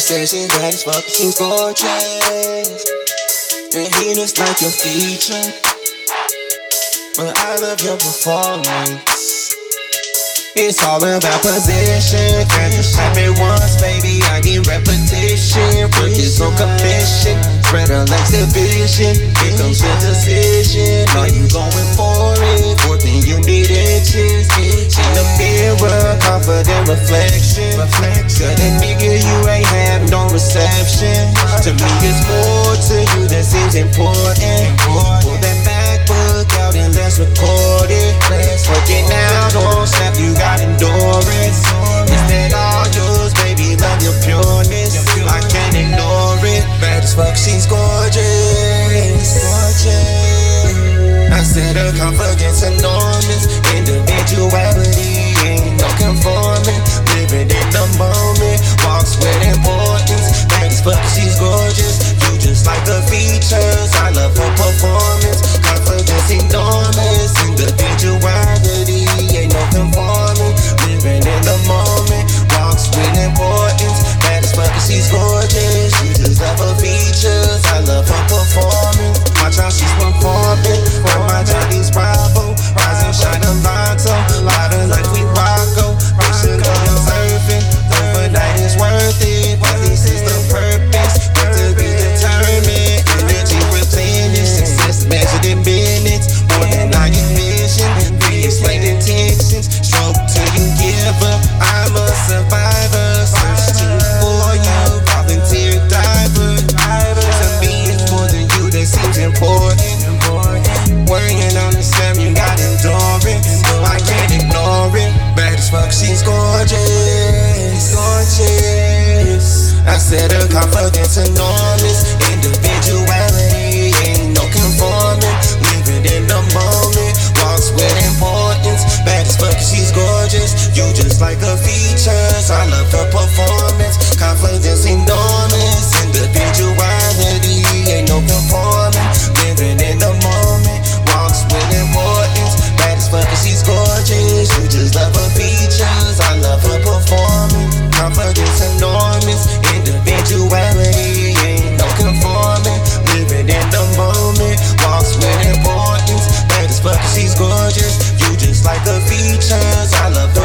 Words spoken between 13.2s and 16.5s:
once, baby. I need repetition. Work is